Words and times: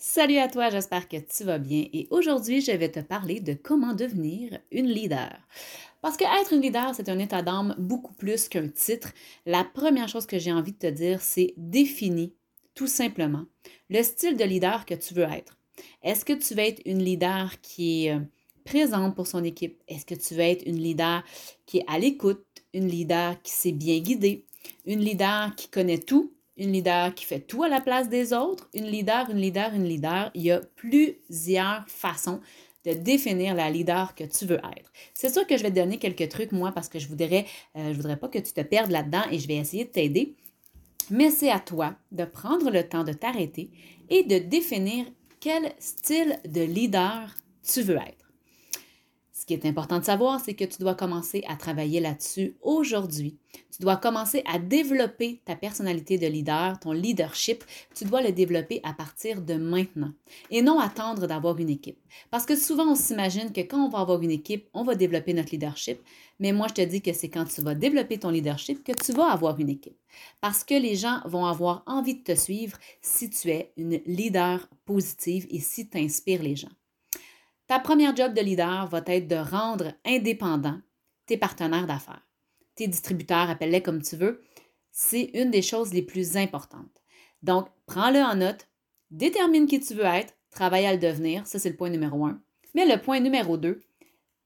Salut 0.00 0.36
à 0.36 0.46
toi, 0.46 0.70
j'espère 0.70 1.08
que 1.08 1.16
tu 1.16 1.42
vas 1.42 1.58
bien 1.58 1.86
et 1.92 2.06
aujourd'hui 2.12 2.60
je 2.60 2.70
vais 2.70 2.88
te 2.88 3.00
parler 3.00 3.40
de 3.40 3.54
comment 3.54 3.94
devenir 3.94 4.60
une 4.70 4.86
leader. 4.86 5.36
Parce 6.02 6.16
que 6.16 6.22
être 6.40 6.52
une 6.52 6.60
leader, 6.60 6.94
c'est 6.94 7.08
un 7.08 7.18
état 7.18 7.42
d'âme 7.42 7.74
beaucoup 7.78 8.12
plus 8.12 8.48
qu'un 8.48 8.68
titre. 8.68 9.12
La 9.44 9.64
première 9.64 10.06
chose 10.06 10.24
que 10.24 10.38
j'ai 10.38 10.52
envie 10.52 10.70
de 10.70 10.78
te 10.78 10.86
dire, 10.86 11.20
c'est 11.20 11.52
définis 11.56 12.32
tout 12.76 12.86
simplement 12.86 13.46
le 13.90 14.00
style 14.04 14.36
de 14.36 14.44
leader 14.44 14.86
que 14.86 14.94
tu 14.94 15.14
veux 15.14 15.24
être. 15.24 15.58
Est-ce 16.04 16.24
que 16.24 16.34
tu 16.34 16.54
veux 16.54 16.60
être 16.62 16.82
une 16.86 17.02
leader 17.02 17.60
qui 17.60 18.06
est 18.06 18.14
euh, 18.14 18.20
présente 18.64 19.16
pour 19.16 19.26
son 19.26 19.42
équipe? 19.42 19.82
Est-ce 19.88 20.06
que 20.06 20.14
tu 20.14 20.34
veux 20.34 20.42
être 20.42 20.62
une 20.64 20.78
leader 20.78 21.24
qui 21.66 21.78
est 21.78 21.84
à 21.88 21.98
l'écoute, 21.98 22.46
une 22.72 22.86
leader 22.86 23.42
qui 23.42 23.50
sait 23.50 23.72
bien 23.72 23.98
guider, 23.98 24.46
une 24.86 25.00
leader 25.00 25.56
qui 25.56 25.66
connaît 25.66 25.98
tout? 25.98 26.37
Une 26.58 26.72
leader 26.72 27.14
qui 27.14 27.24
fait 27.24 27.40
tout 27.40 27.62
à 27.62 27.68
la 27.68 27.80
place 27.80 28.08
des 28.08 28.32
autres, 28.32 28.68
une 28.74 28.86
leader, 28.86 29.30
une 29.30 29.38
leader, 29.38 29.72
une 29.74 29.84
leader. 29.84 30.30
Il 30.34 30.42
y 30.42 30.50
a 30.50 30.60
plusieurs 30.76 31.84
façons 31.88 32.40
de 32.84 32.92
définir 32.92 33.54
la 33.54 33.70
leader 33.70 34.14
que 34.14 34.24
tu 34.24 34.44
veux 34.46 34.60
être. 34.76 34.92
C'est 35.14 35.32
sûr 35.32 35.46
que 35.46 35.56
je 35.56 35.62
vais 35.62 35.70
te 35.70 35.76
donner 35.76 35.98
quelques 35.98 36.28
trucs, 36.28 36.52
moi, 36.52 36.72
parce 36.72 36.88
que 36.88 36.98
je 36.98 37.08
voudrais, 37.08 37.46
euh, 37.76 37.92
je 37.92 37.96
voudrais 37.96 38.16
pas 38.16 38.28
que 38.28 38.38
tu 38.38 38.52
te 38.52 38.60
perdes 38.60 38.90
là-dedans 38.90 39.22
et 39.30 39.38
je 39.38 39.46
vais 39.46 39.56
essayer 39.56 39.84
de 39.84 39.90
t'aider. 39.90 40.34
Mais 41.10 41.30
c'est 41.30 41.50
à 41.50 41.60
toi 41.60 41.94
de 42.12 42.24
prendre 42.24 42.70
le 42.70 42.86
temps 42.86 43.04
de 43.04 43.12
t'arrêter 43.12 43.70
et 44.10 44.24
de 44.24 44.38
définir 44.38 45.06
quel 45.40 45.72
style 45.78 46.38
de 46.46 46.62
leader 46.62 47.34
tu 47.62 47.82
veux 47.82 47.96
être. 47.96 48.27
Qui 49.48 49.54
est 49.54 49.64
important 49.64 49.98
de 49.98 50.04
savoir, 50.04 50.40
c'est 50.44 50.52
que 50.52 50.66
tu 50.66 50.76
dois 50.78 50.94
commencer 50.94 51.42
à 51.48 51.56
travailler 51.56 52.00
là-dessus 52.00 52.58
aujourd'hui. 52.60 53.38
Tu 53.74 53.80
dois 53.80 53.96
commencer 53.96 54.42
à 54.44 54.58
développer 54.58 55.40
ta 55.46 55.56
personnalité 55.56 56.18
de 56.18 56.26
leader, 56.26 56.78
ton 56.78 56.92
leadership. 56.92 57.64
Tu 57.94 58.04
dois 58.04 58.20
le 58.20 58.30
développer 58.30 58.82
à 58.82 58.92
partir 58.92 59.40
de 59.40 59.54
maintenant 59.54 60.12
et 60.50 60.60
non 60.60 60.78
attendre 60.78 61.26
d'avoir 61.26 61.56
une 61.56 61.70
équipe. 61.70 61.98
Parce 62.30 62.44
que 62.44 62.56
souvent, 62.56 62.92
on 62.92 62.94
s'imagine 62.94 63.50
que 63.50 63.62
quand 63.62 63.82
on 63.82 63.88
va 63.88 64.00
avoir 64.00 64.20
une 64.20 64.32
équipe, 64.32 64.68
on 64.74 64.84
va 64.84 64.94
développer 64.94 65.32
notre 65.32 65.52
leadership. 65.52 65.98
Mais 66.40 66.52
moi, 66.52 66.66
je 66.68 66.74
te 66.74 66.82
dis 66.82 67.00
que 67.00 67.14
c'est 67.14 67.30
quand 67.30 67.46
tu 67.46 67.62
vas 67.62 67.74
développer 67.74 68.18
ton 68.18 68.28
leadership 68.28 68.84
que 68.84 68.92
tu 68.92 69.12
vas 69.12 69.32
avoir 69.32 69.58
une 69.58 69.70
équipe. 69.70 69.96
Parce 70.42 70.62
que 70.62 70.74
les 70.74 70.94
gens 70.94 71.22
vont 71.24 71.46
avoir 71.46 71.84
envie 71.86 72.16
de 72.16 72.22
te 72.22 72.34
suivre 72.34 72.76
si 73.00 73.30
tu 73.30 73.48
es 73.48 73.72
une 73.78 74.02
leader 74.04 74.68
positive 74.84 75.46
et 75.48 75.60
si 75.60 75.88
tu 75.88 75.96
inspires 75.96 76.42
les 76.42 76.56
gens. 76.56 76.68
Ta 77.68 77.78
première 77.78 78.16
job 78.16 78.32
de 78.32 78.40
leader 78.40 78.86
va 78.86 79.02
être 79.06 79.28
de 79.28 79.36
rendre 79.36 79.92
indépendants 80.06 80.80
tes 81.26 81.36
partenaires 81.36 81.86
d'affaires. 81.86 82.26
Tes 82.74 82.88
distributeurs, 82.88 83.50
appelle-les 83.50 83.82
comme 83.82 84.00
tu 84.00 84.16
veux, 84.16 84.42
c'est 84.90 85.30
une 85.34 85.50
des 85.50 85.60
choses 85.60 85.92
les 85.92 86.00
plus 86.00 86.38
importantes. 86.38 87.02
Donc, 87.42 87.68
prends-le 87.84 88.20
en 88.20 88.36
note, 88.36 88.66
détermine 89.10 89.66
qui 89.66 89.80
tu 89.80 89.92
veux 89.92 90.04
être, 90.04 90.34
travaille 90.50 90.86
à 90.86 90.94
le 90.94 90.98
devenir, 90.98 91.46
ça 91.46 91.58
c'est 91.58 91.68
le 91.68 91.76
point 91.76 91.90
numéro 91.90 92.24
un. 92.24 92.40
Mais 92.74 92.86
le 92.86 93.00
point 93.00 93.20
numéro 93.20 93.58
deux, 93.58 93.82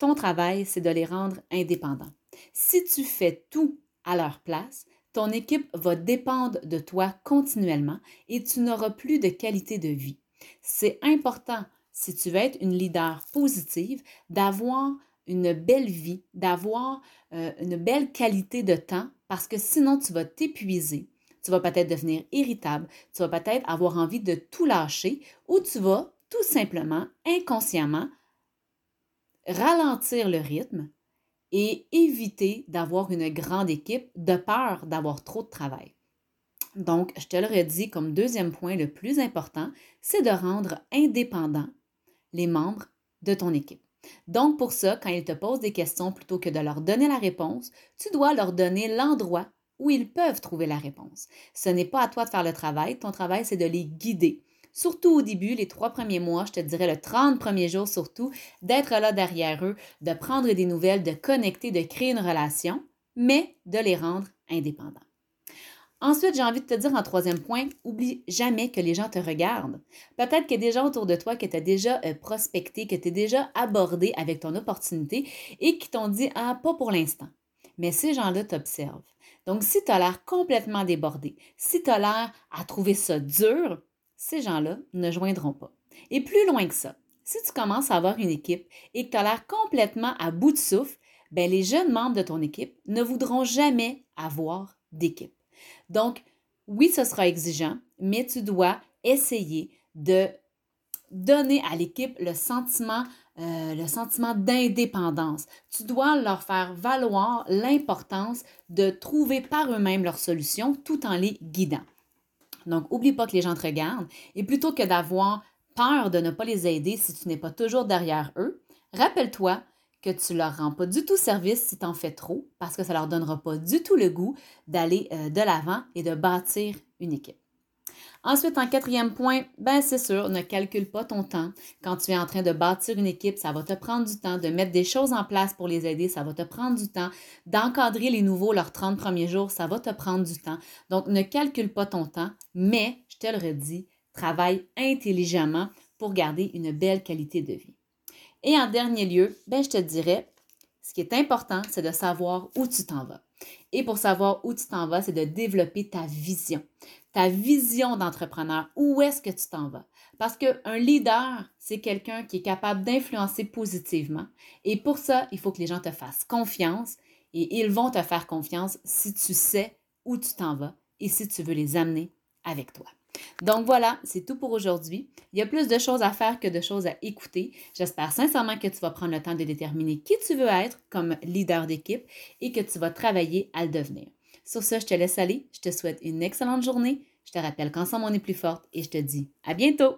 ton 0.01 0.17
travail, 0.17 0.67
c'est 0.67 0.81
de 0.81 0.91
les 0.91 1.05
rendre 1.05 1.37
indépendants. 1.53 2.13
Si 2.53 2.83
tu 2.83 3.05
fais 3.05 3.47
tout 3.51 3.79
à 4.05 4.17
leur 4.17 4.41
place, 4.41 4.85
ton 5.13 5.31
équipe 5.31 5.69
va 5.75 5.95
dépendre 5.95 6.59
de 6.65 6.81
toi 6.81 7.15
continuellement 7.23 8.01
et 8.29 8.43
tu 8.43 8.59
n'auras 8.61 8.91
plus 8.91 9.21
de 9.21 9.29
qualité 9.29 9.79
de 9.79 9.91
vie. 9.91 10.19
C'est 10.61 10.99
important 11.03 11.65
si 12.03 12.17
tu 12.17 12.31
veux 12.31 12.37
être 12.37 12.59
une 12.61 12.77
leader 12.77 13.25
positive, 13.33 14.03
d'avoir 14.29 14.91
une 15.29 15.53
belle 15.53 15.89
vie, 15.89 16.25
d'avoir 16.35 17.01
euh, 17.33 17.53
une 17.61 17.77
belle 17.77 18.11
qualité 18.11 18.65
de 18.65 18.75
temps, 18.75 19.09
parce 19.29 19.47
que 19.47 19.57
sinon 19.57 20.01
tu 20.01 20.13
vas 20.13 20.25
t'épuiser, 20.25 21.09
tu 21.45 21.53
vas 21.53 21.61
peut-être 21.61 21.89
devenir 21.89 22.25
irritable, 22.33 22.89
tu 23.15 23.23
vas 23.23 23.29
peut-être 23.29 23.69
avoir 23.71 23.99
envie 23.99 24.19
de 24.19 24.35
tout 24.35 24.65
lâcher, 24.65 25.21
ou 25.47 25.61
tu 25.61 25.79
vas 25.79 26.13
tout 26.29 26.43
simplement, 26.43 27.07
inconsciemment, 27.25 28.09
ralentir 29.47 30.29
le 30.29 30.39
rythme 30.39 30.91
et 31.53 31.87
éviter 31.93 32.65
d'avoir 32.67 33.13
une 33.13 33.29
grande 33.29 33.71
équipe 33.71 34.11
de 34.17 34.35
peur 34.35 34.87
d'avoir 34.87 35.23
trop 35.23 35.45
de 35.45 35.51
travail. 35.51 35.95
Donc, 36.75 37.13
je 37.17 37.29
te 37.29 37.37
le 37.37 37.47
redis 37.47 37.91
comme 37.91 38.13
deuxième 38.13 38.51
point 38.51 38.75
le 38.75 38.91
plus 38.91 39.21
important, 39.21 39.71
c'est 40.01 40.23
de 40.23 40.31
rendre 40.31 40.81
indépendant 40.91 41.69
les 42.33 42.47
membres 42.47 42.87
de 43.23 43.35
ton 43.35 43.53
équipe. 43.53 43.83
Donc, 44.27 44.59
pour 44.59 44.73
ça, 44.73 44.97
quand 44.97 45.11
ils 45.11 45.25
te 45.25 45.33
posent 45.33 45.61
des 45.61 45.73
questions, 45.73 46.13
plutôt 46.13 46.39
que 46.39 46.51
de 46.51 46.59
leur 46.59 46.81
donner 46.81 47.09
la 47.09 47.19
réponse, 47.19 47.71
tu 47.99 48.11
dois 48.13 48.35
leur 48.35 48.53
donner 48.53 48.95
l'endroit 48.95 49.49
où 49.79 49.91
ils 49.91 50.11
peuvent 50.11 50.41
trouver 50.41 50.67
la 50.67 50.79
réponse. 50.79 51.29
Ce 51.55 51.69
n'est 51.69 51.85
pas 51.85 52.03
à 52.03 52.09
toi 52.09 52.25
de 52.25 52.31
faire 52.31 52.45
le 52.45 52.53
travail, 52.53 52.99
ton 52.99 53.11
travail, 53.11 53.45
c'est 53.45 53.57
de 53.57 53.67
les 53.67 53.85
guider. 53.85 54.43
Surtout 54.73 55.11
au 55.11 55.23
début, 55.23 55.55
les 55.55 55.69
trois 55.69 55.91
premiers 55.91 56.21
mois, 56.21 56.47
je 56.47 56.53
te 56.53 56.61
dirais 56.61 56.87
le 56.87 57.01
30 57.01 57.39
premiers 57.39 57.69
jours 57.69 57.89
surtout, 57.89 58.33
d'être 58.63 58.91
là 58.91 59.13
derrière 59.13 59.65
eux, 59.65 59.77
de 60.01 60.15
prendre 60.15 60.51
des 60.51 60.67
nouvelles, 60.67 61.03
de 61.03 61.13
connecter, 61.13 61.71
de 61.71 61.83
créer 61.83 62.13
une 62.13 62.19
relation, 62.19 62.83
mais 63.15 63.57
de 63.67 63.79
les 63.79 63.97
rendre 63.97 64.29
indépendants. 64.49 65.01
Ensuite, 66.03 66.35
j'ai 66.35 66.43
envie 66.43 66.61
de 66.61 66.67
te 66.67 66.75
dire 66.75 66.93
en 66.95 67.03
troisième 67.05 67.39
point, 67.39 67.69
oublie 67.85 68.25
jamais 68.27 68.73
que 68.73 68.81
les 68.81 68.93
gens 68.93 69.09
te 69.09 69.21
regardent. 69.21 69.81
Peut-être 70.17 70.49
qu'il 70.49 70.61
y 70.61 70.65
a 70.65 70.67
des 70.67 70.73
gens 70.73 70.85
autour 70.85 71.07
de 71.07 71.15
toi 71.15 71.37
qui 71.37 71.49
t'ont 71.49 71.61
déjà 71.61 72.01
euh, 72.05 72.13
prospecté, 72.13 72.89
que 72.89 72.97
tu 72.97 73.13
déjà 73.13 73.53
abordé 73.55 74.13
avec 74.17 74.41
ton 74.41 74.57
opportunité 74.57 75.29
et 75.61 75.79
qui 75.79 75.89
t'ont 75.89 76.09
dit 76.09 76.29
Ah, 76.35 76.59
pas 76.61 76.75
pour 76.75 76.91
l'instant. 76.91 77.29
Mais 77.79 77.93
ces 77.93 78.15
gens-là 78.15 78.43
t'observent. 78.43 79.05
Donc, 79.47 79.63
si 79.63 79.85
tu 79.85 79.93
as 79.93 80.01
l'air 80.01 80.25
complètement 80.25 80.85
débordé, 80.85 81.37
si 81.57 81.85
tu 81.85 81.91
as 81.91 82.01
l'air 82.01 82.33
à 82.51 82.65
trouver 82.65 82.95
ça 82.95 83.21
dur, 83.21 83.81
ces 84.17 84.43
gens-là 84.43 84.79
ne 84.95 85.11
joindront 85.13 85.53
pas. 85.53 85.71
Et 86.11 86.21
plus 86.21 86.49
loin 86.49 86.67
que 86.67 86.75
ça, 86.75 86.97
si 87.23 87.39
tu 87.47 87.53
commences 87.53 87.93
à 87.93 87.97
avoir 87.97 88.19
une 88.19 88.29
équipe 88.29 88.69
et 88.95 89.07
que 89.07 89.13
tu 89.13 89.17
as 89.17 89.23
l'air 89.23 89.47
complètement 89.47 90.15
à 90.19 90.33
bout 90.33 90.51
de 90.51 90.59
souffle, 90.59 90.99
ben 91.31 91.49
les 91.49 91.63
jeunes 91.63 91.93
membres 91.93 92.17
de 92.17 92.23
ton 92.23 92.43
équipe 92.43 92.77
ne 92.87 93.03
voudront 93.03 93.45
jamais 93.45 94.05
avoir 94.17 94.81
d'équipe. 94.91 95.33
Donc, 95.91 96.23
oui, 96.67 96.89
ce 96.89 97.05
sera 97.05 97.27
exigeant, 97.27 97.79
mais 97.99 98.27
tu 98.27 98.43
dois 98.43 98.81
essayer 99.05 99.71
de 99.95 100.29
donner 101.11 101.63
à 101.71 101.77
l'équipe 101.77 102.17
le 102.19 102.35
sentiment, 102.35 103.05
euh, 103.39 103.75
d'indépendance. 104.37 105.47
Tu 105.71 105.85
dois 105.85 106.21
leur 106.21 106.43
faire 106.43 106.75
valoir 106.75 107.45
l'importance 107.49 108.43
de 108.71 108.91
trouver 108.91 109.41
par 109.41 109.71
eux-mêmes 109.71 110.05
leurs 110.05 110.19
solutions 110.19 110.75
tout 110.75 111.07
en 111.07 111.17
les 111.17 111.39
guidant. 111.43 111.83
Donc, 112.67 112.91
oublie 112.93 113.13
pas 113.13 113.27
que 113.27 113.33
les 113.33 113.43
gens 113.43 113.55
te 113.55 113.67
regardent 113.67 114.09
et 114.35 114.45
plutôt 114.45 114.73
que 114.73 114.85
d'avoir 114.85 115.43
peur 115.75 116.11
de 116.11 116.19
ne 116.19 116.31
pas 116.31 116.45
les 116.45 116.67
aider 116.67 116.97
si 116.97 117.13
tu 117.15 117.29
n'es 117.29 117.37
pas 117.37 117.51
toujours 117.51 117.85
derrière 117.85 118.33
eux, 118.37 118.63
rappelle-toi 118.93 119.63
que 120.03 120.11
tu 120.11 120.35
leur 120.35 120.57
rends 120.57 120.73
pas 120.73 120.87
du 120.87 121.05
tout 121.05 121.17
service 121.17 121.67
si 121.69 121.79
tu 121.79 121.87
en 121.87 121.95
fais 121.95 122.11
trop, 122.11 122.49
parce 122.59 122.77
que 122.77 122.85
ça 122.85 122.93
leur 122.93 123.09
donnera 123.09 123.43
pas 123.43 123.57
du 123.57 123.83
tout 123.83 123.97
le 123.97 124.11
goût 124.11 124.37
d'aller 124.67 125.09
euh, 125.13 125.31
de 125.31 125.41
l'avant 125.41 125.83
et 125.95 126.03
de 126.03 126.15
bâtir 126.15 126.77
une 127.01 127.13
équipe. 127.13 127.39
Ensuite, 128.25 128.57
en 128.57 128.69
quatrième 128.69 129.15
point, 129.15 129.43
ben 129.59 129.83
c'est 129.83 129.99
sûr, 129.99 130.29
ne 130.29 130.43
calcule 130.43 130.89
pas 130.89 131.05
ton 131.05 131.25
temps. 131.25 131.51
Quand 131.83 131.97
tu 131.97 132.13
es 132.13 132.19
en 132.19 132.27
train 132.27 132.43
de 132.43 132.53
bâtir 132.53 132.97
une 132.97 133.07
équipe, 133.07 133.37
ça 133.37 133.51
va 133.51 133.65
te 133.65 133.73
prendre 133.73 134.07
du 134.07 134.17
temps 134.21 134.39
de 134.39 134.49
mettre 134.49 134.71
des 134.71 134.85
choses 134.85 135.13
en 135.13 135.25
place 135.25 135.55
pour 135.55 135.67
les 135.67 135.87
aider, 135.87 136.09
ça 136.09 136.23
va 136.23 136.33
te 136.33 136.43
prendre 136.43 136.79
du 136.79 136.89
temps 136.89 137.11
d'encadrer 137.47 138.11
les 138.11 138.23
nouveaux 138.23 138.53
leurs 138.53 138.71
30 138.71 138.97
premiers 138.97 139.27
jours, 139.27 139.51
ça 139.51 139.67
va 139.67 139.81
te 139.81 139.91
prendre 139.91 140.25
du 140.25 140.41
temps. 140.41 140.59
Donc, 140.89 141.09
ne 141.09 141.23
calcule 141.23 141.73
pas 141.73 141.87
ton 141.87 142.07
temps, 142.07 142.31
mais, 142.55 143.05
je 143.09 143.19
te 143.19 143.27
le 143.27 143.39
redis, 143.39 143.89
travaille 144.13 144.69
intelligemment 144.77 145.69
pour 145.99 146.13
garder 146.13 146.51
une 146.55 146.71
belle 146.71 147.03
qualité 147.03 147.43
de 147.43 147.55
vie. 147.55 147.75
Et 148.43 148.59
en 148.59 148.71
dernier 148.71 149.07
lieu, 149.07 149.39
ben, 149.47 149.63
je 149.63 149.71
te 149.71 149.79
dirais, 149.79 150.33
ce 150.83 150.93
qui 150.93 151.01
est 151.01 151.13
important, 151.13 151.63
c'est 151.71 151.83
de 151.83 151.93
savoir 151.93 152.49
où 152.57 152.67
tu 152.67 152.85
t'en 152.85 153.05
vas. 153.05 153.23
Et 153.73 153.85
pour 153.85 153.99
savoir 153.99 154.45
où 154.45 154.53
tu 154.55 154.67
t'en 154.67 154.87
vas, 154.87 155.03
c'est 155.03 155.13
de 155.13 155.25
développer 155.25 155.89
ta 155.89 156.07
vision. 156.07 156.63
Ta 157.13 157.29
vision 157.29 157.97
d'entrepreneur. 157.97 158.69
Où 158.77 159.01
est-ce 159.03 159.23
que 159.23 159.31
tu 159.31 159.49
t'en 159.49 159.69
vas? 159.69 159.87
Parce 160.19 160.37
qu'un 160.37 160.79
leader, 160.79 161.45
c'est 161.59 161.81
quelqu'un 161.81 162.25
qui 162.25 162.39
est 162.39 162.43
capable 162.43 162.85
d'influencer 162.85 163.45
positivement. 163.45 164.27
Et 164.65 164.77
pour 164.77 164.99
ça, 164.99 165.29
il 165.33 165.39
faut 165.39 165.53
que 165.53 165.59
les 165.59 165.67
gens 165.67 165.81
te 165.81 165.91
fassent 165.91 166.25
confiance. 166.25 166.97
Et 167.35 167.61
ils 167.61 167.71
vont 167.71 167.91
te 167.91 168.03
faire 168.03 168.27
confiance 168.27 168.79
si 168.85 169.15
tu 169.15 169.35
sais 169.35 169.79
où 170.05 170.17
tu 170.19 170.35
t'en 170.35 170.55
vas 170.55 170.77
et 171.01 171.09
si 171.09 171.27
tu 171.29 171.43
veux 171.43 171.55
les 171.55 171.77
amener 171.77 172.13
avec 172.45 172.73
toi. 172.73 172.87
Donc 173.43 173.67
voilà, 173.67 173.99
c'est 174.05 174.27
tout 174.27 174.37
pour 174.37 174.51
aujourd'hui. 174.51 175.09
Il 175.33 175.39
y 175.39 175.43
a 175.43 175.47
plus 175.47 175.69
de 175.69 175.79
choses 175.79 176.03
à 176.03 176.11
faire 176.11 176.41
que 176.41 176.49
de 176.49 176.61
choses 176.61 176.87
à 176.87 176.97
écouter. 177.03 177.53
J'espère 177.75 178.13
sincèrement 178.13 178.59
que 178.59 178.69
tu 178.69 178.79
vas 178.79 178.91
prendre 178.91 179.13
le 179.13 179.23
temps 179.23 179.35
de 179.35 179.45
déterminer 179.45 179.99
qui 179.99 180.15
tu 180.27 180.35
veux 180.35 180.49
être 180.49 180.81
comme 180.91 181.17
leader 181.23 181.67
d'équipe 181.67 182.07
et 182.41 182.53
que 182.53 182.61
tu 182.61 182.79
vas 182.79 182.91
travailler 182.91 183.51
à 183.53 183.65
le 183.65 183.71
devenir. 183.71 184.09
Sur 184.45 184.63
ce, 184.63 184.81
je 184.81 184.87
te 184.87 184.95
laisse 184.95 185.19
aller. 185.19 185.47
Je 185.53 185.61
te 185.61 185.71
souhaite 185.71 185.99
une 186.03 186.23
excellente 186.23 186.63
journée. 186.63 187.03
Je 187.25 187.33
te 187.33 187.39
rappelle 187.39 187.71
qu'ensemble 187.71 188.05
on 188.07 188.13
est 188.13 188.19
plus 188.19 188.35
forte 188.35 188.67
et 188.73 188.83
je 188.83 188.91
te 188.91 188.99
dis 188.99 189.31
à 189.45 189.55
bientôt. 189.55 189.97